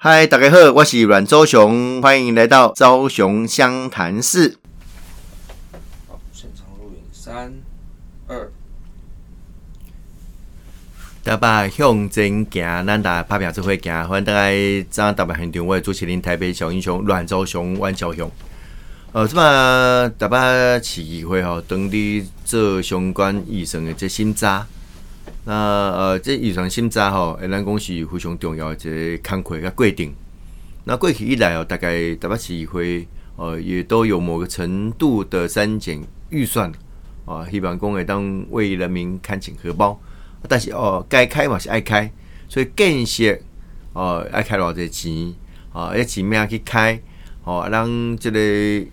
[0.00, 4.56] 嗨，大家好，我是阮周雄，欢迎来到周雄湘潭市。
[6.06, 7.52] 好，现场录影，三、
[8.28, 8.48] 二，
[11.24, 14.08] 台北向前行，咱大拍拼做伙行。
[14.08, 18.30] 欢迎大家早台北现场，我是主持人台北小英雄阮周雄、阮昭雄。
[19.10, 19.42] 呃，即摆
[20.16, 24.64] 台北市议会吼，当地做相关医生的这审查。
[25.48, 30.14] 那呃，这预算审查吼，诶咱讲是非常重要的一个工课甲规定。
[30.84, 36.70] 那过去以来哦，大概台北市议会呃也都有某个程度的删减预算
[37.24, 39.98] 啊，希望讲会当为人民看紧荷包。
[40.46, 42.12] 但是哦，该开嘛是爱开，
[42.46, 43.34] 所以建设
[43.94, 45.34] 哦爱开偌侪钱
[45.72, 47.00] 啊，要钱命去开
[47.44, 47.88] 哦，让
[48.18, 48.86] 这个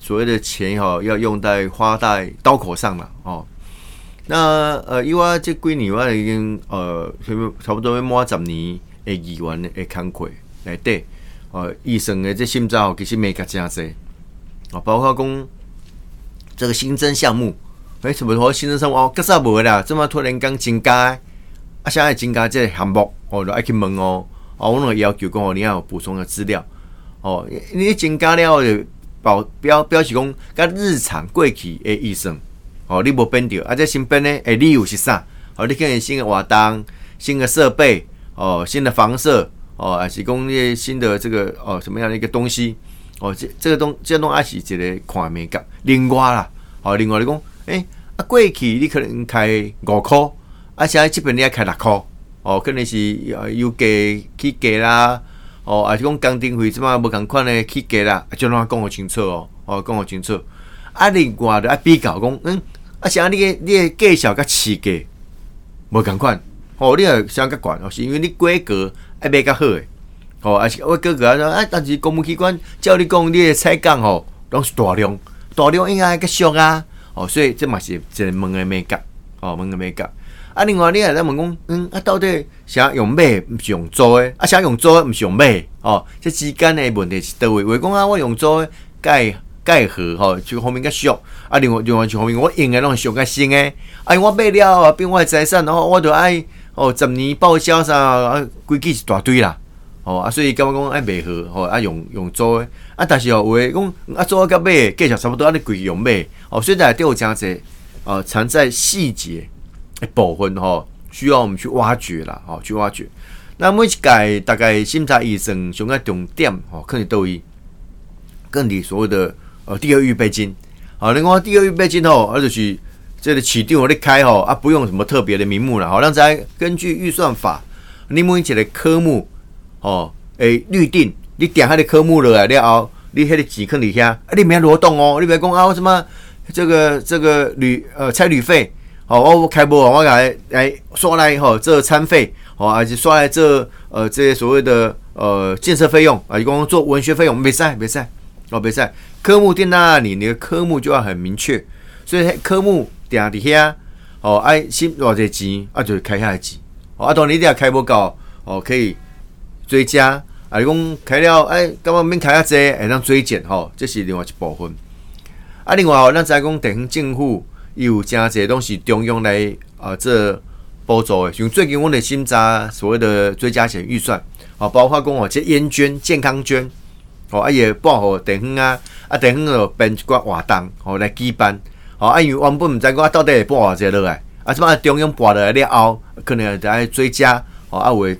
[0.00, 3.46] 所谓的钱哈要用在花在刀口上了哦。
[4.26, 7.12] 那呃，因为这几年我已经呃，
[7.60, 10.30] 差不多要满十年的医院的工课
[10.64, 11.04] 来底，
[11.50, 13.92] 呃，医生的这心脏其实没个真济
[14.70, 15.48] 啊，包括讲
[16.56, 17.56] 这个新增项目，
[18.02, 21.18] 哎，什么说新增项目哦，格啥无啦，这么突然间增加，
[21.82, 24.24] 啊，现在增加这项目，哦，就爱去问哦，
[24.56, 26.64] 哦，我那要求讲哦，你要补充的资料，
[27.22, 28.84] 哦，你增加了就
[29.20, 32.38] 保标标示讲，甲日常过去的医生。
[32.92, 34.28] 哦，你无变着，啊，这新变呢？
[34.44, 35.24] 诶，理由是啥？
[35.56, 36.84] 哦，你可能新的活动、
[37.18, 42.76] 新的设备、哦，新的房舍、哦，还是讲些新的这个哦，什么样的一个东西？
[43.18, 45.64] 哦，这这个东，这东西是一个看面感。
[45.84, 46.50] 另外啦，
[46.82, 47.82] 哦，另外你讲，诶，
[48.16, 50.30] 啊，过去你可能开五箍，
[50.74, 52.04] 啊，现在这边你要开六箍，
[52.42, 52.98] 哦，可能是
[53.54, 53.86] 有价
[54.36, 55.22] 起价啦，
[55.64, 60.38] 哦，还是讲工程费即嘛无共款的起价啦，啊就让讲互清楚哦，哦，讲互清楚。
[60.92, 62.60] 啊，另外的啊，比较讲，嗯。
[63.02, 64.92] 啊，像你个你个介绍甲市价
[65.90, 66.40] 无共款，
[66.76, 69.88] 吼，你也相较悬哦，是因为你规格爱买较好诶，
[70.40, 75.18] 吼，啊是我哥哥啊说，啊，但是公务机关叫你讲你诶采购吼，拢是大量，
[75.56, 79.02] 大量应该较俗啊，哦，所以这嘛是一个问诶美感，
[79.40, 80.08] 哦，问诶美感。
[80.54, 84.32] 啊，另外你也在问讲，嗯，啊，到底啥用买毋是用租诶？
[84.36, 85.64] 啊，啥用租毋是用买？
[85.80, 87.64] 哦，这之间诶问题是倒位？
[87.64, 88.68] 话讲啊，我用租诶，
[89.00, 89.34] 该。
[89.64, 91.16] 盖好吼，就后面较俗
[91.48, 91.58] 啊！
[91.60, 93.72] 另外另外就后面我用诶拢俗较新诶，
[94.04, 99.56] 哎，我买了啊，变我财产，然后我就爱哦，十年报销啥啊，规矩一大堆啦，
[100.02, 107.60] 哦啊，所以感觉讲爱买好吼，啊用用租诶，啊，但是哦，有诶讲啊，租甲买计价差不多，啊，你规用买哦，所以在都有这样子
[108.02, 109.48] 哦，藏在细节
[110.00, 113.08] 诶部分吼，需要我们去挖掘啦，吼，去挖掘。
[113.58, 117.40] 那每一届大概审查医生上个重点吼，可能都以
[118.50, 119.32] 跟你所谓的。
[119.64, 120.54] 哦，第二预备金，
[120.98, 122.78] 好，另外第二预备金吼，而且是
[123.20, 127.62] 这个起定我咧开吼啊，不用什么特别的名目了，好，让大家根据预算法，
[128.08, 129.28] 你每一个科目
[129.80, 136.04] 哦，诶预定，你点下的科目了了后，你迄个钱坑里遐，啊，你免挪动哦，你别讲啊，什么
[136.52, 138.72] 这个这个旅呃差旅费，
[139.06, 148.04] 哦，我开播我来来刷来吼这餐费，哦，而且刷来这呃这些所谓的呃建设费用啊，一共做文学费用，没使没使
[148.50, 148.90] 哦，没使。
[149.22, 151.64] 科目定在那里，你的科目就要很明确，
[152.04, 153.72] 所以科目定伫遐
[154.20, 156.58] 哦，爱新偌济钱啊，就开下钱
[156.96, 157.06] 哦。
[157.06, 158.96] 啊，当然你一定要开无够哦，可以
[159.66, 160.58] 追加啊。
[160.58, 164.74] 你讲开了，哎，干嘛免开下济，会当追减吼，这是另外一部分。
[165.62, 167.46] 啊，另外哦，咱再讲地方政府
[167.76, 170.42] 伊有真济东西中央来啊，这
[170.84, 174.20] 补助的，像最近我哋新查所谓的追加险预算
[174.58, 176.68] 啊，包括讲哦，这烟捐、健康捐
[177.32, 178.78] 哦，啊也报好地方啊。
[179.08, 181.60] 啊，地方就办一寡活动，吼来举办，
[181.98, 188.18] 吼啊，因为原本毋知讲到底会拨偌济落来，啊，即摆中央拨落来了后，可能在追加，吼啊会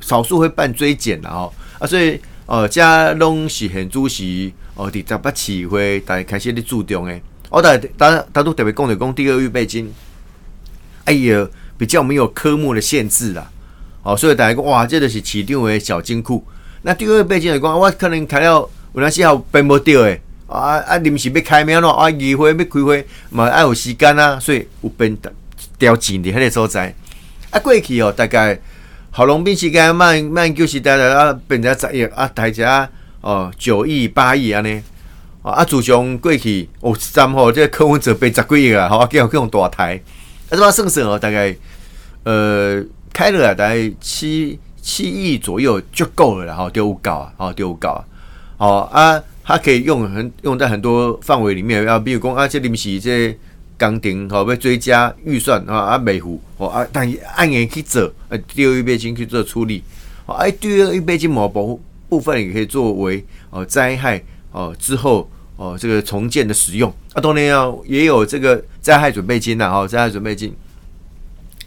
[0.00, 9.94] 少数会办追减啦，吼啊，所以哦，遮拢是很主席，哦，伫十八市会大开始咧注重诶，我大大大都特别讲着讲第二预备金，
[11.04, 11.46] 哎呀，
[11.78, 13.48] 比较没有科目的限制啦，
[14.02, 16.44] 哦，所以大家讲哇，这个是市场诶小金库，
[16.86, 18.68] 那第二预备金来讲，我可能开了。
[18.92, 25.16] 有阵时候并无着诶，啊啊临时要开名咯，啊议会要开会嘛爱有时间啊，所以有变
[25.78, 26.94] 调钱伫迄个所在。
[27.50, 28.60] 啊过去哦，大概
[29.10, 32.88] 好龙兵时间慢慢就是大概啊变成十亿啊，大家
[33.22, 34.80] 哦九亿八亿安尼。
[35.42, 40.00] 啊自从过去哦三号这柯文哲变十几亿啊，好啊叫叫用大台。
[40.50, 41.56] 啊这嘛算算哦，大概
[42.22, 42.80] 呃
[43.12, 48.04] 开了大概七七亿左右就够了，然后就有够啊，哦就有够啊。
[48.58, 53.34] 哦啊，它可以用很用在很多范围里面啊，比如讲啊，这临时这
[53.78, 59.82] 工程吼要追加预算啊啊，维护哦啊，但按年去做，呃，第二预备金去做处理
[60.26, 64.22] 啊，哎，第二一倍筋膜部部分也可以作为哦灾害
[64.52, 70.54] 哦之后哦这个重建的使用啊，当然要也有这个灾害准备金呐，哈，灾害准备金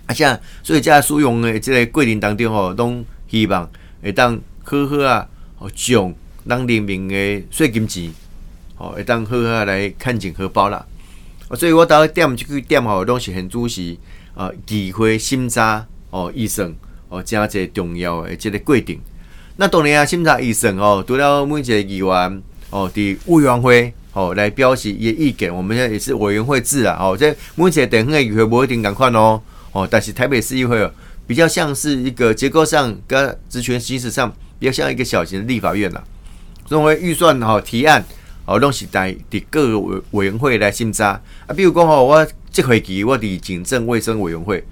[0.07, 3.69] 啊，像所以在使用的即个过程当中吼，拢希望
[4.01, 5.27] 会当好好啊，
[5.59, 6.13] 哦，将
[6.47, 8.11] 咱人民的税金钱
[8.77, 10.85] 哦，会当好好来看紧荷包啦。
[11.49, 13.99] 啊所以我到点即句点吼，拢是很主席
[14.33, 16.75] 啊，议会审查哦，医生
[17.09, 18.99] 哦，真侪重要的即个规定。
[19.55, 26.97] 那当然啊，审查医生哦，除了每一个议员哦，伫委员会哦来表示伊意见，我们现在也是委员会制啊。
[26.99, 29.41] 哦，这每一个地方诶议会不一定共款哦。
[29.81, 30.91] 哦，但是台北市议会哦
[31.27, 36.01] 比较像是一个结构上跟职权行使上比较像一个小型的立法院呐。
[36.69, 38.03] 认为预算哦提案。
[38.45, 41.53] 哦，拢是在伫各个委委员会来审查啊。
[41.53, 44.63] 比如讲吼，我这会期我伫警政卫生委员会，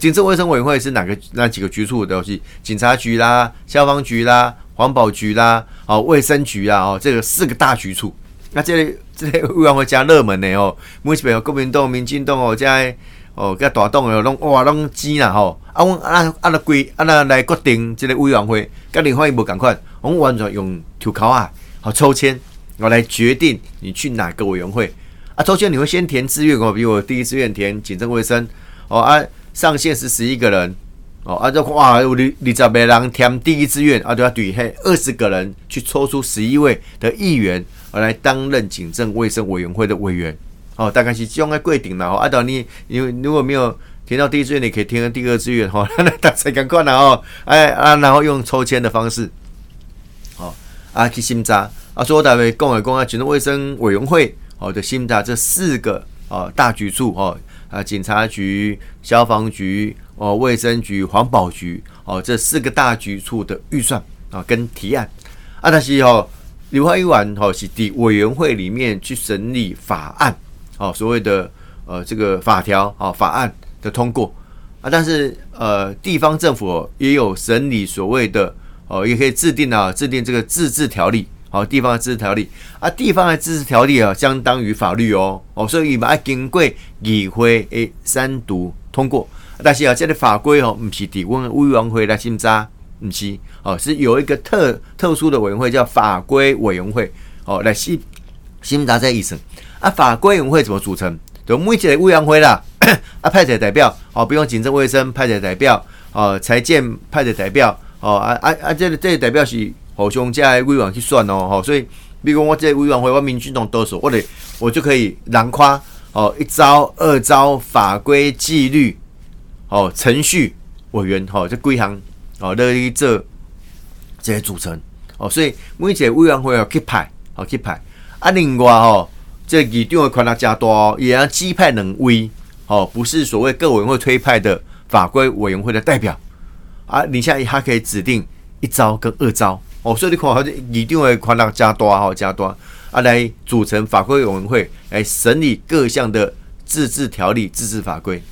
[0.00, 2.24] 警政卫生委员会是哪个哪几个局处的？
[2.24, 8.16] 是警察局啦、消防局啦、环保局啦、哦卫生局啊，哦这个四个大局处。
[8.54, 12.82] 那这里这里委员会加热门的哦，每一边国民党、民进党哦，加
[13.38, 15.60] 哦加大党的拢哇拢挤啦吼。
[15.72, 21.48] 啊，阮啊啊来规啊来来决定即个委员会，甲另外一无共款，我们完全用抽考啊，
[21.80, 22.38] 好抽签。
[22.78, 24.92] 我来决定你去哪个委员会
[25.34, 25.42] 啊？
[25.44, 28.46] 抽签你会先填志愿哦，比如我第一志愿填警政卫生
[28.88, 29.20] 哦啊，
[29.54, 30.74] 上限是十一个人
[31.24, 40.36] 哦啊，就哇，你你十个人填第一志愿啊，就要对嘿二十个人去抽出十一位的议员而来担任警政卫生委员会的委员
[40.78, 42.16] 哦，大概是这样的规定了哦。
[42.16, 43.76] 啊，到你因为如果没有
[44.06, 49.28] 填到第一志愿，你可以填第二志愿哈，那 大家赶快了哦，哎啊，然后用抽签的方式
[50.38, 50.54] 哦
[50.92, 51.68] 啊去审查。
[51.94, 57.36] 啊，所以我大概讲来讲啊，警政卫生委员会哦的新的这四个哦大局处哦
[57.70, 64.00] 啊，警察局、消防局、哦卫生局、环保局哦这四个大局处的预算
[64.30, 65.10] 啊跟提案。
[65.60, 66.24] 啊，但是哦，
[66.70, 70.34] 刘化一晚哦是第委员会里面去审理法案。
[70.78, 71.50] 哦，所谓的
[71.84, 73.52] 呃这个法条啊法案
[73.82, 74.34] 的通过
[74.80, 78.54] 啊，但是呃地方政府也有审理所谓的
[78.86, 81.28] 哦，也可以制定啊制定这个自治条例。
[81.50, 82.46] 好，地方的自治条例
[82.78, 86.62] 啊，地方的自治条例啊，相当于法律哦，哦，所以把它经过
[87.00, 89.26] 议会诶三读通过，
[89.62, 92.68] 但是啊，这个法规哦，不是地方委员会来审查，
[93.00, 97.10] 不是哦，是有一个特特殊的委员会叫法规委员会
[97.46, 97.98] 哦来审
[98.60, 99.38] 审查这一审
[99.80, 101.18] 啊，法规委员会怎么组成？
[101.46, 102.62] 就每一个委员会啦，
[103.20, 109.72] 啊派的代表哦，比如行政卫生派的代表哦，财建派的代表哦，啊啊啊，这个这个代表是。
[109.98, 111.80] 互相在委员去算哦，吼，所以
[112.22, 114.24] 比如讲我这委员会我民进党多数，我得
[114.60, 115.82] 我就可以囊括
[116.12, 118.96] 哦一招、二招法规纪律
[119.68, 120.54] 哦程序
[120.92, 122.00] 委员吼这几项
[122.38, 123.16] 哦乐于这
[124.22, 124.80] 这些组成
[125.16, 127.82] 哦，所以每一个委员会要去派哦去派
[128.20, 129.10] 啊，另外吼
[129.48, 132.30] 这议长的权力加大，也要击派两位
[132.66, 136.16] 哦，不是所谓各委员会推派的法规委员会的代表
[136.86, 138.24] 啊，你现在还可以指定
[138.60, 139.60] 一招跟二招。
[139.82, 142.54] 哦，所以你看，好像一定会宽大加多哈，加多
[142.90, 146.30] 啊，来组成法规委员会来审理各项的
[146.66, 148.22] 自治条例、自治法规。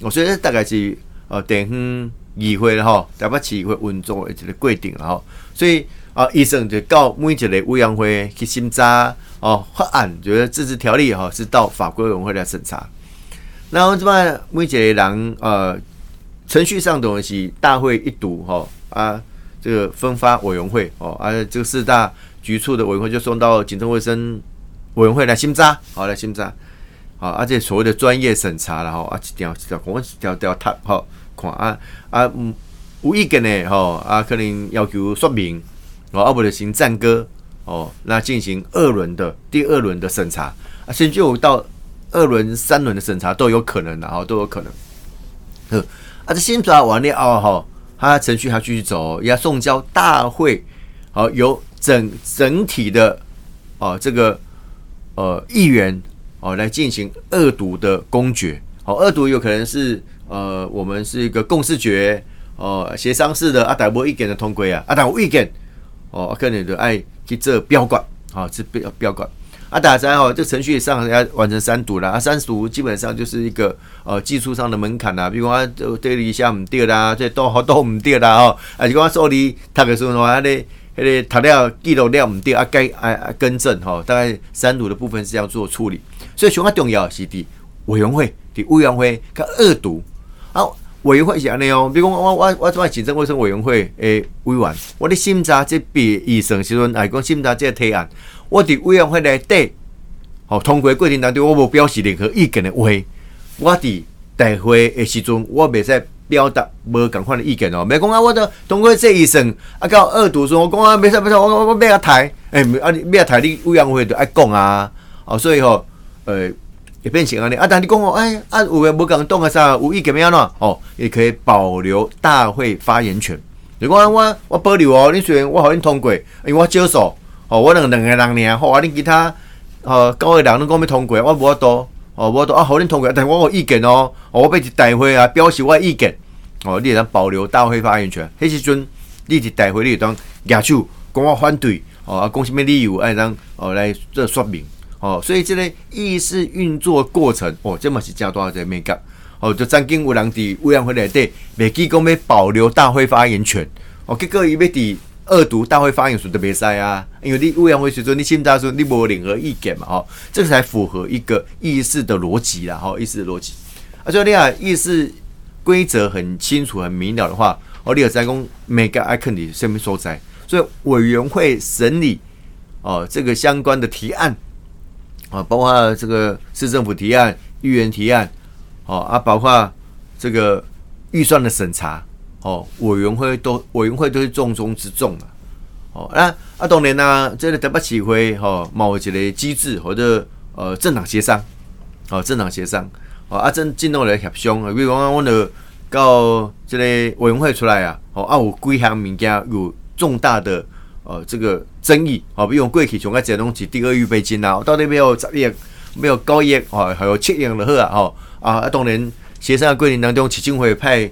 [0.00, 0.98] 我所以大概是
[1.28, 5.22] 呃，等于议会了哈，台北市议会运作的这个规定了哈。
[5.54, 12.88] 所以啊，医生就告每一个委员会去审查哦，法案觉得自治条例哈是到法规委员会来审查。
[13.70, 15.78] 然后这边每一个人呃，
[16.46, 19.20] 程序上东西大会一读哈啊。
[19.60, 24.38] 这个分发委员会哦，啊，这个四大局处的委员会就送到行政卫生
[24.92, 26.52] 委员会来审查，好来审查，
[27.16, 31.78] 好，而且所谓的专业审查了哈，啊，一条一条我一条条他好看啊
[32.10, 32.52] 啊嗯，
[33.00, 35.62] 无意见呢哈啊，可能要求说明
[36.14, 37.28] 哦，啊，不就行战歌
[37.66, 40.44] 哦，那进行二轮的第二轮的审查
[40.86, 41.62] 啊，甚至有到
[42.10, 44.72] 二轮、三轮的审查都有可能的哈，都有可能。
[45.70, 45.86] 呵，
[46.24, 47.66] 啊，这新抓完了后哈。
[47.96, 50.62] 他程序还继续走，要送交大会，
[51.10, 53.18] 好由整整体的
[53.78, 54.38] 哦这个
[55.14, 56.02] 呃议员
[56.40, 62.22] 哦来进行二读的公决，好二读有可能是呃我们是一个共识决
[62.56, 65.50] 哦协商式的啊，大波意见的通规啊，啊大波意见
[66.14, 68.02] 哦可能就爱去做标管，
[68.32, 69.28] 好这标标管。
[69.70, 86.00] 啊，打三哦，这程序上要完成三读了啊，三读基本上就是一个呃技术上的门槛啦，比如讲对了一下唔对啦，这都好 都唔对啦哦，啊，如果说你读的时候话，迄个迄个读了记录了唔对啊，该啊啊更正哈，大概三读的部分是要做处理，
[86.36, 87.44] 所以上较重要是伫
[87.86, 90.00] 委员会，伫委员会甲二读
[90.52, 90.62] 啊，
[91.04, 98.08] 委员会是安尼哦，比如讲我我我做行政卫生委员会诶委员，我咧审查这笔预算时阵，来讲审查这个提案，
[98.48, 99.72] 我伫委员会内底，
[100.46, 102.88] 吼通过过程当中，我无表示任何意见的话，
[103.58, 104.02] 我伫
[104.34, 107.86] 大会的时阵，我袂使表达无共款的意见哦。
[107.86, 109.46] 袂讲啊，我都通过这预算
[109.78, 114.90] 啊，到二读说，我讲啊，袂使袂使，我我我要台，诶、啊你要台，你委员会就爱讲啊，
[115.26, 115.84] 哦，所以吼，
[116.24, 116.50] 呃。
[117.04, 117.66] 会变成安尼啊！
[117.68, 120.50] 但你讲哦，哎啊，有诶无共动啊啥，有意见要安怎？
[120.58, 123.38] 哦，也可以保留大会发言权。
[123.78, 127.14] 如果我我保留哦，你虽然我互恁通过，因为我少数，
[127.48, 129.34] 哦，我两两个人尔，好啊，恁其他
[129.82, 136.16] 哦九个人拢讲要通过，我无法度，哦，无法度啊，互恁通过，但我有意见哦，哦，我要伫大会啊表示我意见，
[136.64, 138.26] 哦，你会当保留大会发言权。
[138.40, 138.86] 迄时阵
[139.26, 144.64] 你一大会你会当举手讲我反对，哦，啊，讲什么理由，爱当哦来做说明。
[145.04, 148.98] 哦，所以这个议事运作过程，哦，这么是加多少在美感，
[149.38, 153.68] 哦，就曾经有人伫委员会内底，未记讲要保留大会发言权，
[154.06, 154.96] 哦，结果伊要伫
[155.26, 163.52] 二读大会发言时就袂使啊，因为你委员会时阵你审查时你无任何意见嘛，哦，这才符合一个议事的逻辑啦，吼，议事的逻辑。
[164.04, 165.12] 啊，所以你啊，议事
[165.62, 172.18] 规则很清楚、很明了的话，哦，你有在讲每个爱肯定什么所在，所以委员会审理
[172.80, 174.34] 哦这个相关的提案。
[175.34, 178.30] 啊，包括这个市政府提案、议员提案，
[178.86, 179.68] 哦啊，包括
[180.16, 180.62] 这个
[181.10, 182.00] 预算的审查，
[182.42, 185.26] 哦，委员会都委员会都是重中之重嘛，
[185.92, 190.24] 哦，那啊当然呢，这个台北市会哈某一个机制或者
[190.54, 191.42] 呃政党协商，
[192.10, 192.88] 哦政党协商，
[193.28, 195.48] 哦啊正进入来协商，比如讲我哋
[195.90, 196.84] 到这个
[197.18, 200.64] 委员会出来啊，哦啊有几项物件有重大的。
[201.04, 205.48] 呃，这个争议哦，比如过去从个这东西第二预备金啊，到底没有十亿，
[205.94, 211.10] 没有高亿哦，还有七亿的好啊，吼啊，当然协商的过程当中，基金会派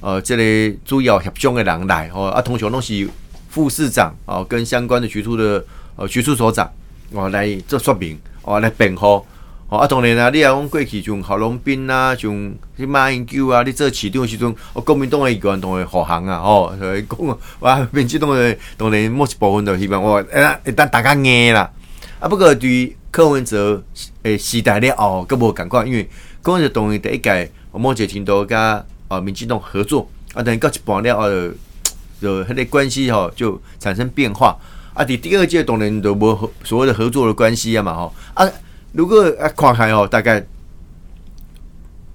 [0.00, 3.08] 呃这类主要协商的人来哦，啊，通常都是
[3.50, 5.62] 副市长哦，跟相关的局处的
[5.96, 6.70] 呃局处所长
[7.12, 9.22] 哦来做说明哦来辩护。
[9.68, 21.70] 哦，啊，当然啊，你也讲过去像郝龙斌啊，像去马英九啊，你做市长时阵，哦，国民党诶议员同会护航啊，吼，所以讲啊 哇，民进党诶当然某一部分就希望我，哎，一旦大家硬啦，
[22.18, 23.82] 啊，不过对柯文哲
[24.22, 26.08] 诶时代了后，佫无共款，因为
[26.40, 31.28] 柯文哲同意第一届某些程度甲啊民进党合作，啊，但到一半了后，
[32.22, 34.56] 就迄个关系吼就产生变化，
[34.94, 38.48] 啊，伫第二届当然就无所谓的合作的关系啊嘛，吼，啊。
[38.92, 40.44] 如果啊看开哦，大概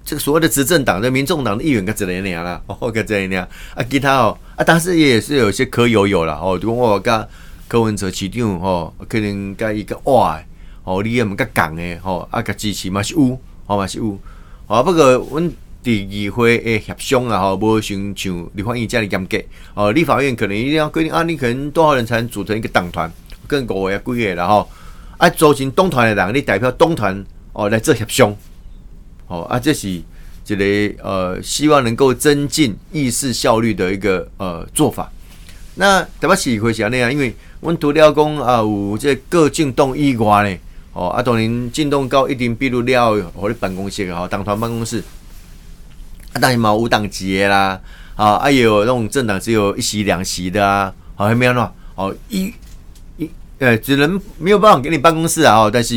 [0.04, 6.58] 这个所谓的执政党的民众党的议员，个这样样啦， 哦，个这样样啊，其他哦啊，但是也是有些可有有啦哦。
[6.60, 7.26] 如果我甲
[7.68, 10.38] 柯文哲市长哦，可能甲一个哇
[10.82, 14.18] 哦，你也毋甲讲诶吼，啊，甲支持嘛是有，哦嘛是有，
[14.66, 15.50] 哦，不过阮
[15.82, 19.38] 第二会诶协商啊，吼，无像像立法院这样严格
[19.74, 23.10] 哦，立法院可能一定要规定啊，你可能多少人才能组成一个党团，
[23.46, 24.68] 跟五个啊几个啦吼。
[25.16, 28.34] 啊，组成东团的人，你代表东团哦来做协商，
[29.28, 30.02] 哦啊，这是一
[30.48, 35.10] 个呃，希望能够增进议事效率的一个呃做法。
[35.76, 40.58] 那特别是会是那样，因为阮涂料工啊有这各进动以外呢，
[40.92, 44.98] 哦啊，当然进动到一定比如了，或者办公室哦，党团办公室，
[46.32, 47.80] 啊，当然嘛有党籍的啦，
[48.16, 52.52] 啊啊也有那种政党只有一席两席的啊，好还没有喏，哦一。
[53.60, 55.56] 呃，只能没有办法给你办公室啊！
[55.56, 55.96] 哦，但是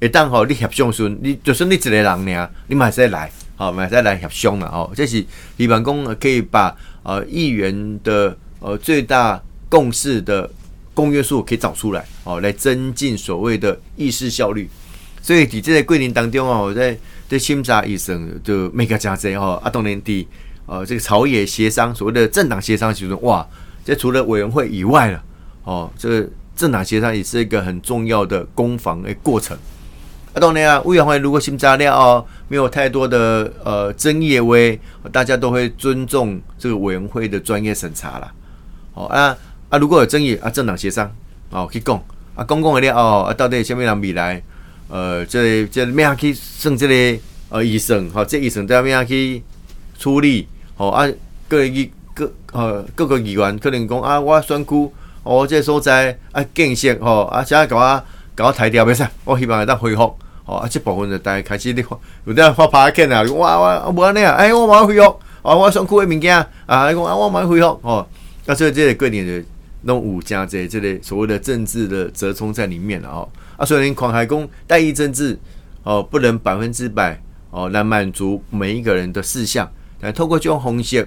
[0.00, 4.66] 一旦吼你协商顺，你就算你一个人呢，你马上来，好马上来协商嘛！
[4.72, 5.22] 哦，这是
[5.58, 10.50] 李办公可以把呃议员的呃最大共识的
[10.94, 14.68] 公约数可以找出来，哦，来增进所谓的议事效率。
[15.20, 16.96] 所以伫这个桂林当中哦，在
[17.28, 20.26] 在审查医生就每个加济哦，啊，当年伫
[20.64, 23.46] 呃这个朝野协商所谓的政党协商其中，哇，
[23.84, 25.22] 这除了委员会以外了，
[25.64, 26.28] 哦，这个。
[26.56, 29.56] 政党协商也是一个很重要的攻防的过程。
[30.32, 34.80] 啊，当然啊，委员会如果新材料哦，没有太多的呃争议为，
[35.12, 38.32] 大家都会尊重这个委员会的专业审查啦。
[38.94, 39.36] 哦啊
[39.68, 41.10] 啊，如果有争议啊，政党协商
[41.50, 42.02] 哦去讲
[42.34, 44.42] 啊，公共的了哦啊，到底什么人未来
[44.88, 47.20] 呃，这这咩样去算这个
[47.50, 48.10] 呃医生？
[48.10, 49.42] 好，这医生都要咩样去
[49.98, 50.48] 处理？
[50.76, 51.06] 哦啊，
[51.48, 54.90] 各议各呃各个议员可能讲啊，我选区。
[55.26, 58.02] 哦，这所在啊，建设吼啊，现在搞啊
[58.36, 60.02] 搞抬掉，袂使，我希望会当恢复。
[60.44, 61.84] 哦，啊，这部分就大家开始咧
[62.24, 65.02] 有啲发拍片啊，哇哇，无安尼啊，哎，我马上恢复，
[65.42, 67.66] 哦，我想区的物件啊，讲啊，我马上恢复。
[67.82, 68.06] 哦，
[68.46, 69.44] 啊，所以这个概念就
[69.82, 73.28] 弄有加这这类所谓的政治的折冲在里面了哦。
[73.56, 75.36] 啊，所以狂海公代议政治
[75.82, 79.68] 哦，不能百分之百哦来满足每一个人的事项，
[80.00, 81.04] 来透过这种红线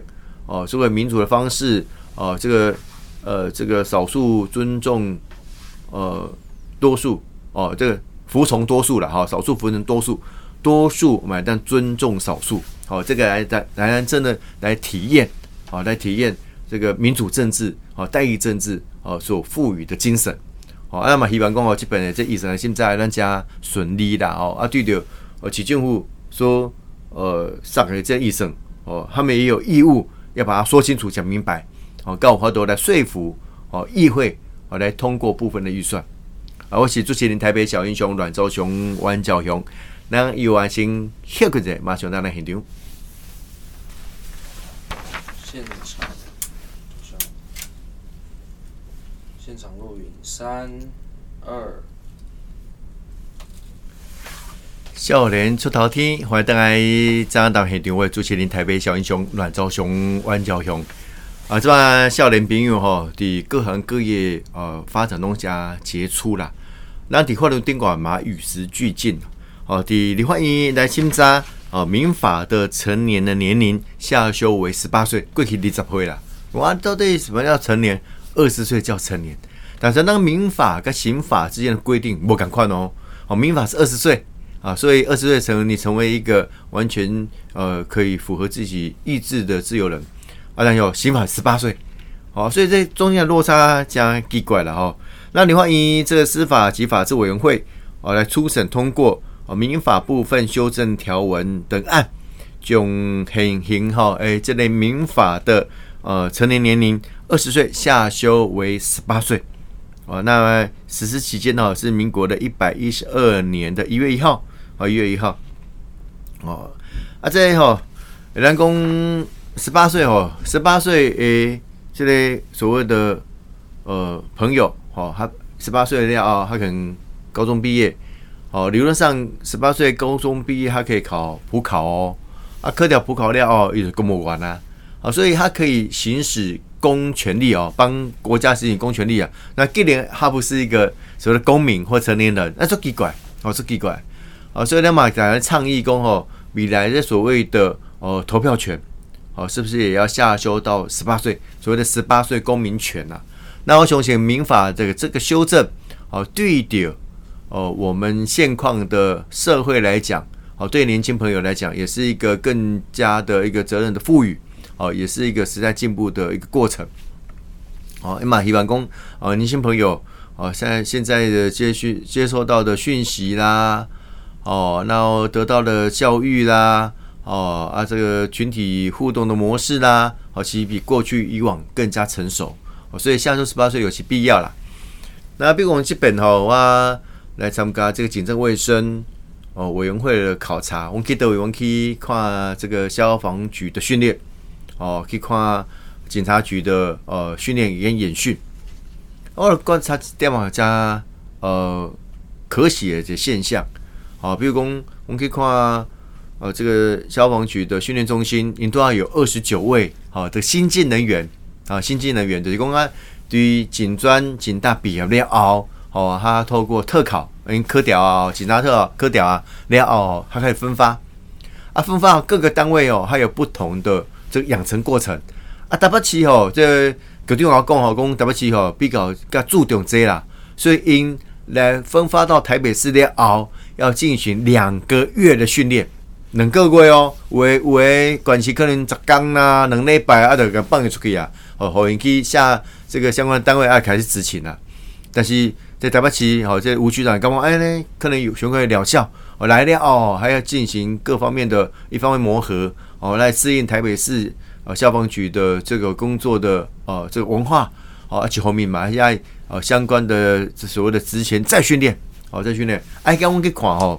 [0.47, 1.85] 哦，作为民主的方式
[2.15, 2.75] 哦，这个
[3.23, 5.17] 呃这个少数尊重
[5.91, 6.31] 呃
[6.79, 7.21] 多数
[7.51, 10.19] 哦，这个服从多数了哈，少数服从多数，
[10.61, 15.29] 多数买单尊重少数，好，这个来来来真的来体验，
[15.69, 16.35] 好来体验
[16.69, 20.37] 这个民主政治哦，代议政治哦所赋予的精神。
[20.91, 25.03] 哦，那么希望讲哦，基本的这意思现在咱家顺利啦哦，啊对着
[25.41, 26.71] 呃市政府说
[27.09, 28.51] 呃上个这医生
[28.85, 31.67] 哦，他们也有义务要把它说清楚讲明白，
[32.05, 33.37] 哦，告好多来说服
[33.71, 34.37] 哦议会
[34.69, 36.03] 哦来通过部分的预算。
[36.69, 39.63] 啊，我是主持人台北小英雄阮昭雄、阮兆雄，
[40.09, 42.63] 咱有完先歇个者，马上咱来现场。
[45.43, 46.09] 现场。
[49.43, 50.71] 现场录影，三
[51.41, 51.81] 二。
[54.93, 60.85] 少年出头天，欢迎大家张到现场为主持人台北小英雄阮昭雄、阮兆雄。
[61.49, 66.51] 啊，这帮少年朋友吼，伫各行各业呃发展拢加杰出啦。
[67.09, 69.19] 咱伫法律顶管嘛与时俱进。
[69.65, 76.19] 哦，伫李焕英来新查哦，民法的成年的年龄下修为十八岁，过去二十岁啦。
[76.51, 77.99] 我到底什么叫成年？
[78.35, 79.35] 二十岁叫成年，
[79.79, 82.91] 但是那个民法跟刑法之间的规定不赶快哦。
[83.25, 84.23] 哦，民法是二十岁
[84.61, 89.99] 啊，所以二十岁成你成为一个完全呃可以符合自己意志的自由人。
[90.59, 91.77] 啊，然有刑法十八岁，
[92.33, 94.93] 好，所以这中间的落差加奇怪了哈。
[95.31, 97.65] 那你欢迎这个司法及法制委员会
[98.01, 102.09] 哦来初审通过哦民法部分修正条文等案，
[102.59, 104.17] 就很行哈。
[104.19, 105.65] 哎，这类民法的
[106.01, 107.01] 呃成年年龄。
[107.31, 109.39] 二十岁下修为十八岁，
[110.07, 114.43] 哦，那实施期间呢是民国的一百一十二年的一月一号，
[114.77, 115.37] 啊，一月一号，
[116.41, 116.71] 哦，
[117.21, 117.79] 啊，这吼，
[118.33, 119.23] 人工
[119.59, 121.61] 十八岁哦，十八岁诶，
[121.93, 123.21] 这类所谓的
[123.83, 126.95] 呃朋友，哦，他十八岁的料啊，他可能
[127.33, 127.93] 高中毕业，
[128.51, 132.15] 哦，理论上十八岁高中毕业，他可以考普考哦，
[132.61, 134.59] 啊，科掉普考料哦，一直公不完啊，
[135.01, 136.59] 啊，所以他可以行使。
[136.81, 139.29] 公权力哦，帮国家实行公权力啊。
[139.55, 144.01] 那既然他不是一个所谓的公民或成年人，那就奇怪，哦，是奇怪，
[144.53, 148.81] 哦，所以呢嘛，在倡议公哦，未来的所谓的呃投票权，
[149.39, 151.39] 哦，是不是也要下修到十八岁？
[151.61, 153.21] 所谓的十八岁公民权呐？
[153.63, 155.65] 那我想请民法这个这个修正，
[156.09, 156.93] 哦，对的，
[157.47, 164.37] 哦，我们现况的社会来讲，哦，对年轻朋友来讲，也是一个更加的一个责任的赋予。
[164.75, 166.87] 哦，也是一个时代进步的一个过程。
[168.01, 168.87] 哦，哎嘛，希望公
[169.19, 170.01] 哦，年轻朋友
[170.37, 173.85] 哦，现在现在的接讯接收到的讯息啦，
[174.43, 176.93] 哦，然后得到的教育啦，
[177.29, 182.57] 哦啊，这个群体互动的模式啦，哦，其实比过去以往更加成熟。
[182.89, 184.51] 哦，所以下周十八岁有其必要啦。
[185.37, 186.99] 那比如我们基本吼啊，
[187.35, 189.03] 来参加这个警政卫生
[189.53, 194.17] 哦委员会的考察，我们可以得我们可以看这个消防局的训练。
[194.79, 195.63] 哦，去看
[196.07, 198.35] 警察局的呃训练跟演训，
[199.35, 201.03] 偶尔观察点嘛加
[201.41, 201.93] 呃
[202.47, 203.63] 可喜的这现象，
[204.19, 205.85] 好，比如讲我们可以看
[206.39, 211.27] 呃这个消防局的训练中心，你都要有二十九位好的新进人员
[211.67, 212.89] 啊，新进人员就是讲啊，
[213.29, 220.99] 对于警专、警大毕业了后，哦，他透过特考，因科调啊、警察特科调啊了后，他可以分发
[221.73, 224.05] 啊，分发各个单位哦，还有不同的。
[224.31, 225.19] 这个养成过程
[225.69, 226.93] 啊，台北市吼，这
[227.25, 230.23] 各地方讲吼，讲台北市吼比较较注重这啦，
[230.55, 235.89] 所以因来分发到台北市了后，要进行两个月的训练，
[236.31, 244.57] 两个月哦，有有诶，关系可能十天啦，两礼拜啊，就给放出去啊，哦，后因去下这个相关单位啊开始执勤啦。
[245.11, 252.71] 但是在台北市吼，这吴局长刚刚哎呢，可能有相关疗效，哦来了哦，还要进行各方面的一方面磨合。
[252.99, 254.29] 哦，来适应台北市
[254.65, 257.71] 呃消防局的这个工作的呃这个文化，
[258.09, 261.97] 哦，而且后面嘛，现在呃相关的所谓的之前再训练，
[262.29, 263.97] 哦，再训练，哎，刚我给看哦，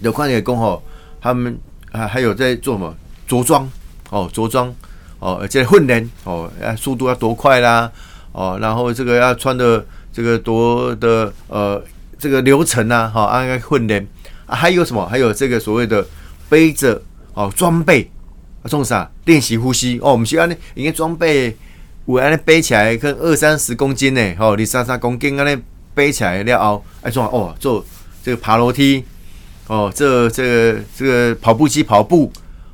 [0.00, 0.82] 有看见工哦，
[1.20, 1.58] 他们
[1.92, 2.94] 还还有在做什么
[3.26, 3.68] 着装，
[4.10, 4.74] 哦，着装，
[5.18, 7.90] 哦，而且训练，哦，速度要多快啦，
[8.32, 11.82] 哦，然后这个要穿的这个多的呃
[12.18, 14.06] 这个流程呐，哈，按个训练，
[14.46, 15.06] 啊，还有什么？
[15.06, 16.06] 还有这个所谓的
[16.48, 17.02] 背着。
[17.32, 18.10] 哦，装备
[18.64, 19.08] 啊，做啥？
[19.24, 20.10] 练习呼吸哦。
[20.10, 21.56] 我们需要呢，应该装备，
[22.04, 25.62] 我安尼背起来，跟二三十公斤呢，哦，二三十公斤安尼
[25.94, 27.84] 背起来了后，哎，做哦，做
[28.24, 29.04] 这个爬楼梯，
[29.70, 32.32] 哦，这这个这个跑步机跑步，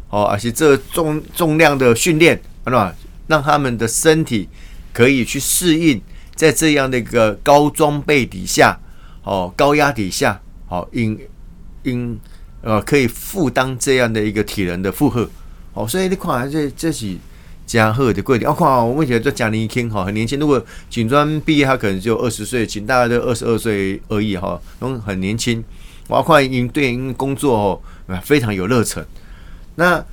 [0.08, 2.90] 哦，而且这重重量的训练，啊？
[3.26, 4.48] 让他们的身体
[4.94, 6.00] 可以去适应
[6.34, 8.80] 在这样的一个高装备底下，
[9.24, 11.18] 哦，高压底下，哦，应
[11.82, 12.18] 应
[12.62, 15.28] 呃可以负担这样的一个体能的负荷，
[15.74, 17.14] 哦，所以你看这这是
[17.66, 18.50] 加贺的贵点。
[18.50, 20.40] 我看我目前在讲年轻哈，很年轻。
[20.40, 25.62] 如果警专毕业，他可能就二十岁，警大概都二十二岁而已哈，都很年轻。
[26.08, 27.56] 我看因对因工作
[28.06, 29.04] 哦，非常有热忱。
[29.74, 30.04] 那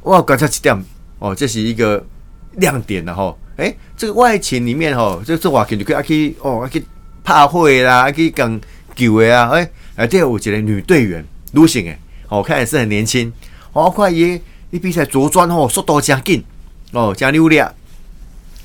[0.00, 0.84] 我观察一点
[1.18, 2.04] 哦，这是一个
[2.52, 3.36] 亮点的哈。
[3.56, 6.84] 诶，这个外勤里面哈，这这话肯定可以去哦，去
[7.22, 8.60] 拍会啦，去讲
[8.96, 9.50] 球的啊。
[9.50, 13.32] 诶，哎，第二有一个女队员女性诶，哦，看也是很年轻。
[13.72, 16.42] 我看伊伊比赛着装吼，速度加紧
[16.92, 17.72] 哦，加溜亮。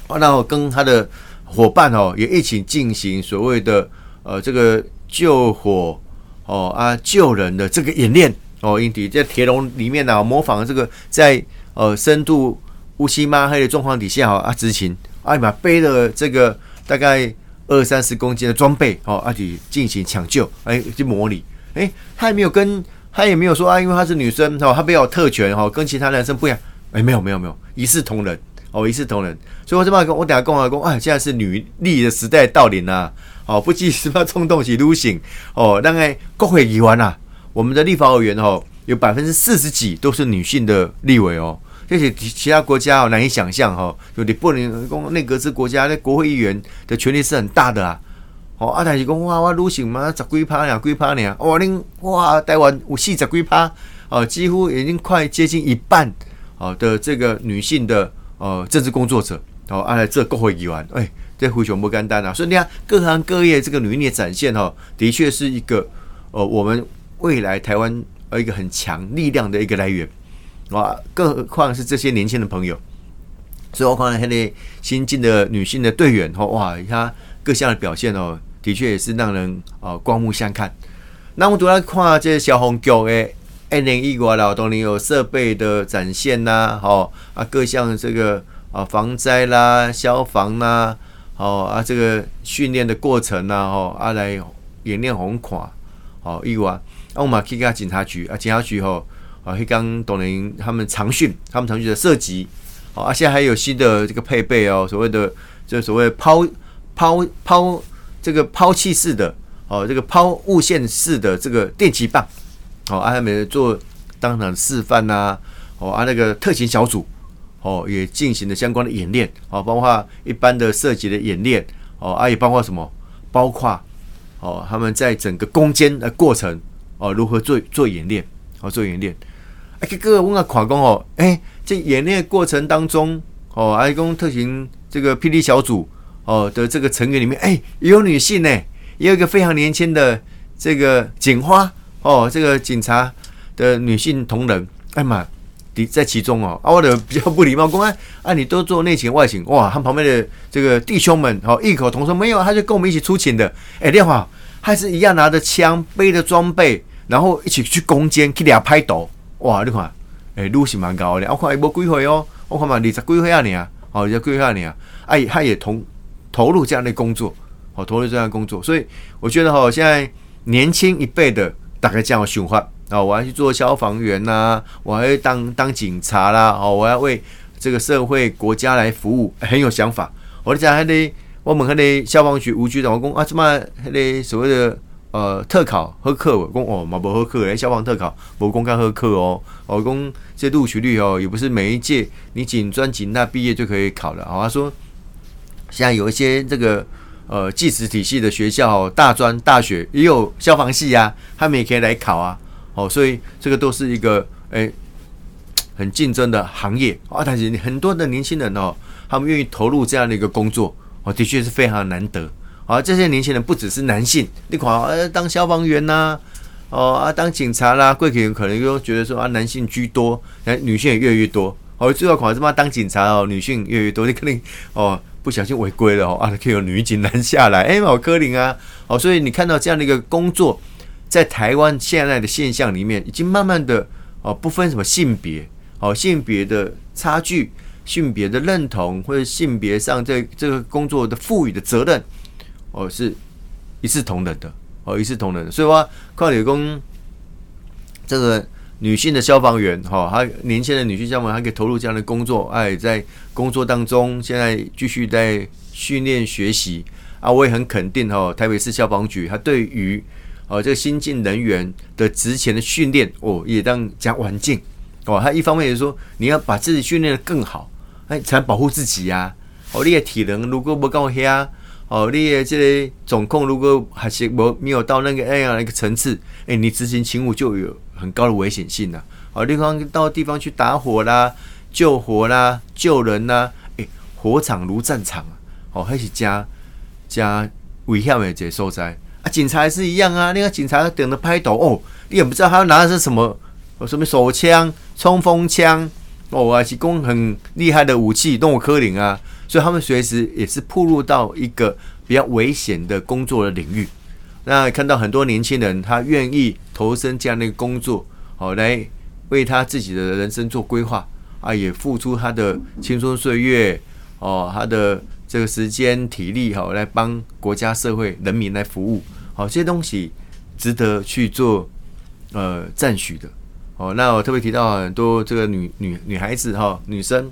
[0.07, 1.07] 然后跟他的
[1.43, 3.89] 伙伴哦，也一起进行所谓的
[4.23, 5.99] 呃这个救火
[6.47, 11.39] 哦啊救人的这个演练哦，因底在铁笼里面呢，模仿这个在
[11.75, 12.59] 呃深度
[12.97, 16.57] 乌漆抹黑的状况底下哦啊执勤，啊嘛背了这个
[16.87, 17.31] 大概
[17.67, 21.43] 二三十公斤的装备哦，啊去进行抢救，哎去模拟，
[21.75, 26.59] 哎他也没有跟他也没有说啊，因为她是女生哦，她比较特权哦，跟其他男生不一样，
[26.93, 28.39] 哎没有没有没有一视同仁。
[28.71, 33.11] 哦，一视同仁，所以我这边跟我等下跟我讲，哎，现在是女力的时代到临啦，
[33.47, 35.19] 哦，不计什么冲动起撸醒，
[35.55, 37.17] 哦，那个国会议员啊，
[37.53, 41.57] 我们的立法委员哦，有百分之四十几都是女性的立委哦，
[41.87, 47.99] 这些其他国家哦难以想象哈，就你不能讲内阁制国家那国会议员的权力是很大的啊，
[48.57, 53.71] 哦，啊，但是讲哇，我撸醒嘛，十几趴两几趴呢，哇，恁哇，台湾有四十几趴，
[54.09, 56.13] 哦，几乎已经快接近一半
[56.57, 58.11] 哦的这个女性的。
[58.39, 59.41] 呃，政治工作者。
[59.69, 62.33] 哦，啊，这国会议员，哎，这非常不简单啊！
[62.33, 65.85] 所以你看，各行各业这个履历展现哦，的确是一个
[66.31, 66.85] 呃，我们
[67.19, 70.07] 未来台湾呃一个很强力量的一个来源
[70.71, 72.79] 啊，更何况是这些年轻的朋友。
[73.73, 80.73] 所以我看到那些新进的女性的队员哦，哇，她各项的表现哦，的确也是让人啊刮目相看。
[81.35, 83.29] 那我们主要看这消防局的。
[83.69, 88.41] 二零一国劳动力有设备的展现呐，好啊，各项这个
[88.77, 90.95] 啊防灾啦、消防啦，
[91.35, 94.39] 哦啊，这个训练的过程呐，吼啊来
[94.83, 95.67] 演练红款，
[96.21, 96.79] 好一国啊，
[97.15, 99.03] 我们去个警察局啊，警察局吼
[99.43, 102.47] 啊，去刚董林他们长训，他们长训的射击，
[102.93, 105.33] 好，而且还有新的这个配备哦，所谓的
[105.65, 106.47] 就所谓抛
[106.95, 107.81] 抛抛
[108.21, 109.33] 这个抛弃式的
[109.67, 112.23] 哦，这个抛物线式的这个电击棒。
[112.91, 113.75] 哦，阿他们做
[114.19, 115.35] 当场示范呐，
[115.79, 117.03] 哦，啊那个特勤小组，
[117.67, 121.65] 哦也进行了相关的演练，哦，包括一般的射击的演练，
[121.99, 122.89] 哦，啊也包括什么？
[123.29, 123.77] 包括
[124.39, 126.57] 哦他们在整个攻坚的过程，
[126.97, 128.25] 哦如何做做演练，
[128.61, 129.13] 哦做演练。
[129.79, 133.21] 哎，哥哥问个垮工哦，哎，这演练过程当中，
[133.53, 135.87] 哦，阿公特勤这个霹雳小组，
[136.23, 138.49] 哦的这个成员里面，哎，也有女性呢，
[138.97, 140.21] 也有一个非常年轻的
[140.57, 141.69] 这个警花。
[142.03, 143.11] 哦，这个警察
[143.57, 145.27] 的女性同仁，哎妈，
[145.85, 146.59] 在其中哦。
[146.63, 153.51] 啊，我的比较不礼貌，公安啊，你都做内勤外勤，哇，他旁边的这个弟兄们，哦，异口同声，没有，他就跟我们一起出勤的。
[153.79, 154.27] 哎，电话
[154.61, 159.09] 还是一样拿着枪，背着装备，然后一起去攻坚，去俩拍斗。
[159.39, 159.91] 哇，你看，
[160.35, 161.27] 哎，路是蛮高的。
[161.29, 165.83] 我看一波几回哦，我看嘛二十几回啊你啊，哦，二十几回啊你啊，哎，他也同
[166.31, 167.33] 投入这样的工作，
[167.75, 168.85] 哦，投入这样的工作，所以
[169.19, 170.09] 我觉得哈，现在
[170.45, 171.53] 年轻一辈的。
[171.79, 177.21] 大概这样想法啊，我要去做消防员呐，我要当当警察啦，哦，我要为
[177.59, 180.11] 这个社会国家来服务，很有想法。
[180.43, 184.77] 我讲还得我们还得消防局吴局长我讲啊，什么还得所谓的
[185.11, 194.25] 呃特考喝课，我讲哦嘛不喝课，诶，消防特考不公开喝课哦，我讲这录取率哦，也不是每一届你警专警大毕业就可以考了。
[194.25, 194.71] 好，他说
[195.69, 196.85] 现在有一些这个。
[197.29, 202.39] 呃，技职体系的学校，大专、大学也有消防系啊，他们也可以来考啊。
[202.77, 204.71] 哦，所以这个都是一个诶
[205.75, 207.23] 很竞争的行业啊。
[207.25, 208.75] 但是很多的年轻人哦，
[209.09, 212.29] 他们愿意投入这样的一个工作，哦，的确是非常难得。
[212.67, 216.19] 啊，这些年轻人不只是男性，你看，呃，当消防员呐，
[216.69, 221.57] 哦啊，当警察啦，贵客可能又觉得说啊，男性居多，男女性也越来越多。
[221.79, 224.39] 哦，最后考什么当警察哦，女性越来越多，你肯定
[224.73, 225.01] 哦。
[225.23, 228.55] 不小心违规了哦啊，可以有女警拦下来，哎，好科林啊，
[228.87, 230.57] 哦，所以你看到这样的一个工作，
[231.09, 233.87] 在台湾现在的现象里面，已经慢慢的
[234.21, 235.47] 哦，不分什么性别，
[235.79, 237.51] 哦，性别的差距、
[237.85, 242.03] 性别的认同或者性别上这这个工作的赋予的责任，
[242.71, 243.13] 哦，是
[243.81, 245.51] 一视同仁的，哦，一视同仁的。
[245.51, 246.81] 所以话，矿理工
[248.05, 248.45] 这个
[248.79, 256.83] 女性的消防员哈，她年轻的女性消防员，她可以投入这样的工作，哎，在工作当中现在继续在训练学习
[257.19, 260.03] 啊，我也很肯定哈，台北市消防局它对于
[260.47, 264.61] 哦这个新进人员的职前的训练哦，也当加环境
[265.05, 267.69] 哦，它一方面也是说你要把自己训练的更好，
[268.07, 269.33] 哎，才能保护自己呀。
[269.73, 271.49] 哦，你的体能如果不够下，
[271.89, 279.03] 哦，你的这个总控如果还是没没有到那个那样的一个层次，哎，你执行勤务就有很高的危险性呐。
[279.33, 281.33] 哦，地方到地方去打火啦、
[281.71, 285.35] 救火啦、救人啦，哎，火场如战场啊，
[285.73, 286.47] 哦，还是加
[287.07, 287.49] 加
[287.85, 293.37] 危险的一个所在警察也是一样啊，那个警察等着拍头哦，你也不知道他拿的是什么，
[293.85, 295.89] 什么手枪、冲锋枪，
[296.29, 299.19] 哦，还是供很厉害的武器，动物科林啊。
[299.47, 303.87] 所以他们随时也是步入到一个比较危险的工作的领域。
[304.43, 308.85] 那看到很多年轻人，他愿意投身这样的一个工作，好来
[309.29, 311.07] 为他自己的人生做规划
[311.39, 313.79] 啊，也付出他的青春岁月
[314.19, 319.01] 哦，他的这个时间体力好来帮国家社会人民来服务。
[319.37, 320.11] 好，这些东西
[320.57, 321.69] 值得去做
[322.33, 323.29] 呃赞许的。
[323.77, 327.29] 哦，那我特别提到很多这个女女女孩子哈，女生。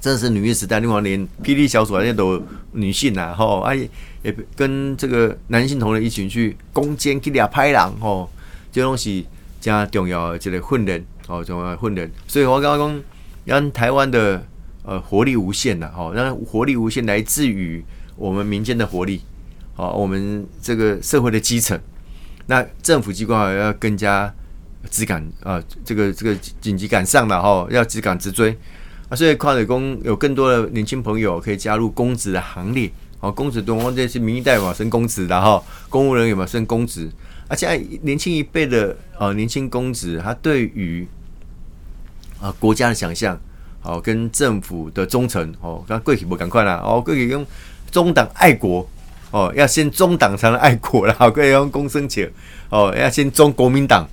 [0.00, 3.86] 真的是女力时代，另外连霹雳小组那些都女性呐，吼，哎，
[4.22, 8.26] 也跟这个男性同仁一起去攻坚，去俩拍人，吼，
[8.72, 9.26] 这东西
[9.60, 12.10] 加重要的这个训练，哦，重要训练。
[12.26, 13.04] 所以我刚刚讲，
[13.44, 14.42] 让台湾的
[14.84, 17.84] 呃活力无限呐，吼，让活力无限来自于
[18.16, 19.20] 我们民间的活力，
[19.80, 21.80] 啊，我们这个社会的基层，
[22.46, 24.30] 那政府机关要更加
[24.90, 28.56] 只赶啊，这个这个紧急赶上了，吼，要直赶直追。
[29.08, 32.90] 啊，所以跨水工有更多的年轻朋友可以加入公职的行列。
[33.20, 37.10] 哦，公职多，这是民意代表升公职的哈，公务人员嘛升公职。
[37.48, 41.06] 而且年轻一辈的呃年轻公职，他对于
[42.40, 43.38] 啊国家的想象，
[43.80, 47.44] 好跟政府的忠诚，哦，那贵体不赶快啦，哦，贵体用
[47.90, 48.88] 中党爱国，
[49.30, 52.30] 哦，要先中党才能爱国啦，可以用公生钱，
[52.68, 54.08] 哦，要先中国民党，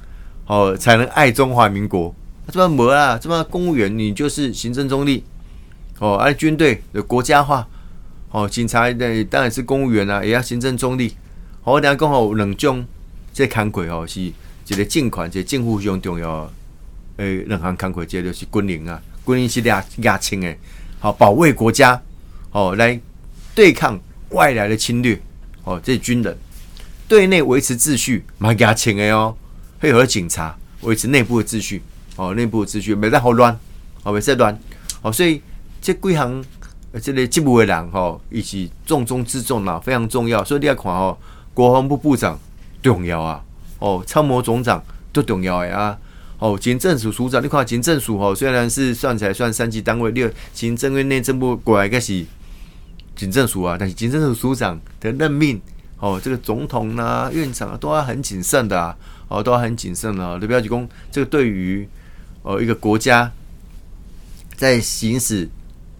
[0.46, 2.14] 哦，才能爱中华民国。
[2.50, 3.18] 这么没啊？
[3.18, 5.24] 这么公务员你就是行政中立
[6.00, 7.68] 哦，而军队的国家化
[8.32, 11.16] 哦，警察的当然是公务员啊，也要行政中立。
[11.62, 12.86] 好，等下讲好两种
[13.34, 14.34] 这看鬼哦，是一
[14.70, 16.50] 个政权，一个政府上重要
[17.18, 20.58] 诶，两行看鬼，这就是军人啊，军人是俩亚青诶，
[21.00, 22.02] 好保卫国家
[22.52, 22.98] 哦，来
[23.54, 25.20] 对抗外来的侵略
[25.64, 26.38] 哦，这军人
[27.08, 29.36] 对内维持秩序，蛮亚青的哦，
[29.80, 31.82] 配合警察维持内部的秩序。
[32.20, 33.56] 哦，内部的秩序没在好乱，
[34.02, 34.60] 哦，没在乱，
[35.04, 35.40] 哦，所以
[35.80, 36.44] 这几行
[37.00, 40.44] 这类进步的人，吼，以及重中之重啦，非常重要。
[40.44, 41.16] 所以你要看哦，
[41.54, 42.40] 国防部部长
[42.82, 43.44] 重要啊，
[43.78, 45.96] 哦，参谋总长都重要的啊，
[46.40, 52.26] 哦，行政署署长，你看行政署哦，虽然是算起来算三级单位，六行政院内政部过来个是
[53.18, 55.60] 行政署啊，但是行政署署长的任命，
[56.00, 61.86] 哦，这个总统呐、院长啊，都要很谨慎的啊，哦，都要很谨慎的，你不要去讲这个对于。
[62.44, 63.30] 呃，一个国家
[64.56, 65.50] 在行使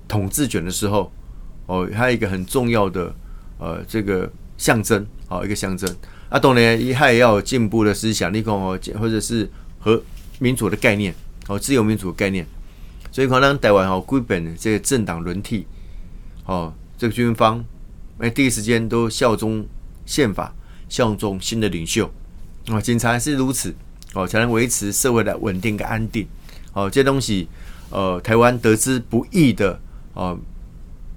[0.08, 1.12] 统治权的时候，
[1.66, 3.14] 哦，还有一个很重要的
[3.58, 5.94] 呃，这个象征，好一个象征。
[6.30, 10.02] 啊，当然，他也要有进步的思想，你看哦，或者是和
[10.40, 11.14] 民主的概念，
[11.50, 12.48] 哦，自由民主的概念。
[13.12, 15.68] 所以可能台湾哦，基本这个政党轮替，
[16.46, 17.64] 哦，这个军方
[18.20, 19.66] 哎，第一时间都效忠
[20.06, 20.54] 宪法，
[20.90, 22.10] 效忠新的领袖。
[22.70, 23.74] 哦，警察是如此，
[24.14, 26.28] 哦，才能维持社会的稳定跟安定。
[26.74, 27.48] 哦，这东西，
[27.92, 29.80] 呃，台湾得之不易的，
[30.14, 30.38] 哦，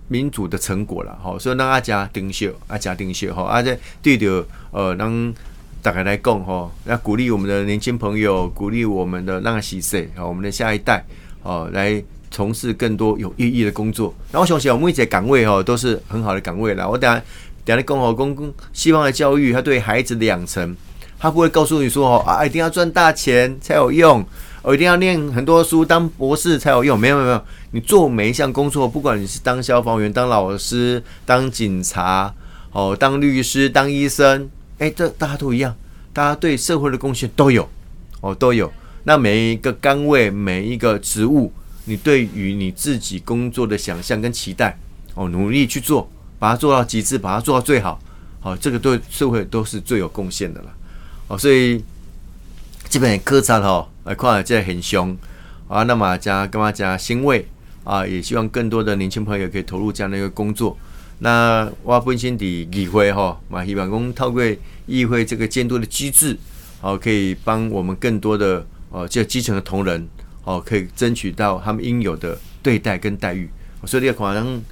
[0.08, 5.34] 民主的成果了，好，所以让阿家丁秀，阿家丁秀，哈，阿在对着，呃，让
[5.82, 11.04] 大家来讲，哈，要鼓励我们的年轻朋友，鼓励我们的让喜岁，好，我们的下一代，
[11.42, 14.14] 哦，来从事更多有意义的工作。
[14.30, 16.86] 然后，想起我们一些岗位，哈，都是很好的岗位啦。
[16.86, 17.22] 我等下
[17.64, 20.76] 等下讲好公公希望的教育，他对孩子的养成，
[21.18, 24.24] 他不会告诉你说，哦，啊，一定要赚大钱才有用。
[24.62, 26.98] 我一定要念很多书，当博士才有用。
[26.98, 32.34] 没有没有没有，你做每一项工作，不管你是当消防员、当老师、当警察、
[32.72, 35.74] 哦，当律师、当医生，哎，这大家都一样，
[36.12, 37.66] 大家对社会的贡献都有，
[38.20, 38.70] 哦，都有。
[39.04, 41.50] 那每一个岗位、每一个职务，
[41.90, 44.78] 你对于你自己工作的想象跟期待，
[45.14, 48.00] 哦，努力去做，把它做到极致，把它做到最好，
[48.40, 50.72] 好，这个对社会都是最有贡献的了。
[51.26, 51.82] 哦，所以
[52.88, 53.88] 基本科察哈。
[54.04, 55.14] 来看这很凶
[55.68, 57.46] 啊，那么加干嘛加欣慰
[57.84, 58.04] 啊？
[58.04, 60.76] 也希望更多的年轻朋友可以投入这样的一个工作。
[61.18, 64.42] 那我本身的议会哈，嘛希望讲透过
[64.86, 66.36] 议会这个监督的机制，
[66.80, 70.08] 好可以帮我们更多的哦，这基层的同仁
[70.44, 73.48] 哦，可以争取到他们应有的对待跟待遇。
[73.84, 74.62] 所以你可能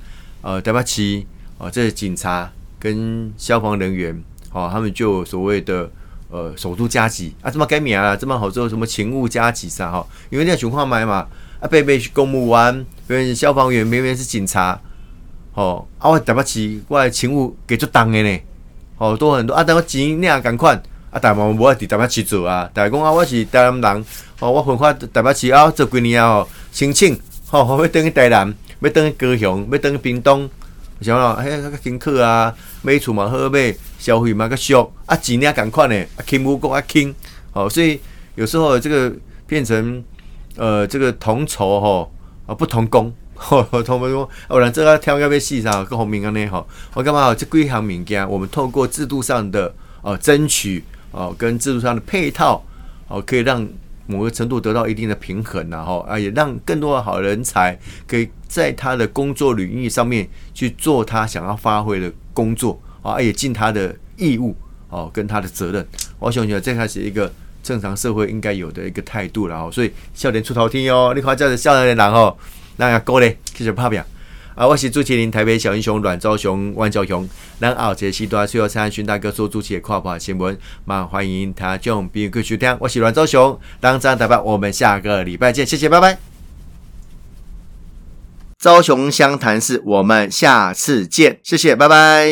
[0.42, 1.22] 呃，台北市
[1.59, 5.90] 哦，这些警察跟消防人员哦，他们就所谓的
[6.31, 10.07] 呃首都加急啊，这么改名啊，这么好做什么勤务加急啥哈？
[10.31, 11.26] 因为那情况买嘛，
[11.59, 14.81] 啊，贝贝是公务员，别人消防员，明明是警察，
[15.54, 18.40] 哦，啊，我台北市我的勤务给做当的呢，
[18.98, 24.05] 哦，多很多啊，等我钱你也赶快啊，但嘛无爱伫台北市做啊，但系讲啊，我是台南人，
[24.40, 30.49] 哦，我分发台北市啊，做几年啊，吼，申请，吼，要等去台南，要等去高雄，要等去屏东。
[31.01, 37.14] 想咯，哎，那个辛苦啊，买厝嘛好买，消费嘛较俗，啊钱也共款诶，啊勤务工啊轻，
[37.53, 38.01] 哦，所以
[38.35, 39.14] 有时候这个
[39.47, 40.03] 变成
[40.57, 42.12] 呃这个同酬吼
[42.47, 47.33] 啊不同工，吼同工，哦，然这个挑要要细啥，跟红明安尼吼，我干嘛？
[47.33, 52.64] 这几项物件，我们透过制度上的呃争取，哦，跟制度上的配套，
[53.09, 53.68] 哦，可以让。
[54.11, 64.57] 某个程度得到一定的平衡，然后啊，也让更多的好人才可以在他的工作领域上面去做他想要发挥的工作啊，也尽他的义务
[64.88, 65.87] 哦，跟他的责任。
[66.18, 67.31] 我想得这才是一个
[67.62, 69.68] 正常社会应该有的一个态度了哦。
[69.71, 72.35] 所以笑脸出头天哦，你看这是笑脸的人哦，
[72.79, 74.03] 那个高嘞，继续拍表。
[74.59, 77.29] 啊，我是朱麒麟，台北小英雄阮昭雄、万昭雄，
[77.61, 82.77] 咱后节时段需要参询大哥做主持的跨跑新闻，嘛欢迎他将别个收听。
[82.81, 86.18] 我是阮昭雄，当张代表，我们下个礼拜见，谢谢，拜拜。
[88.59, 92.29] 昭雄湘潭市，我们下次见，谢谢，拜拜。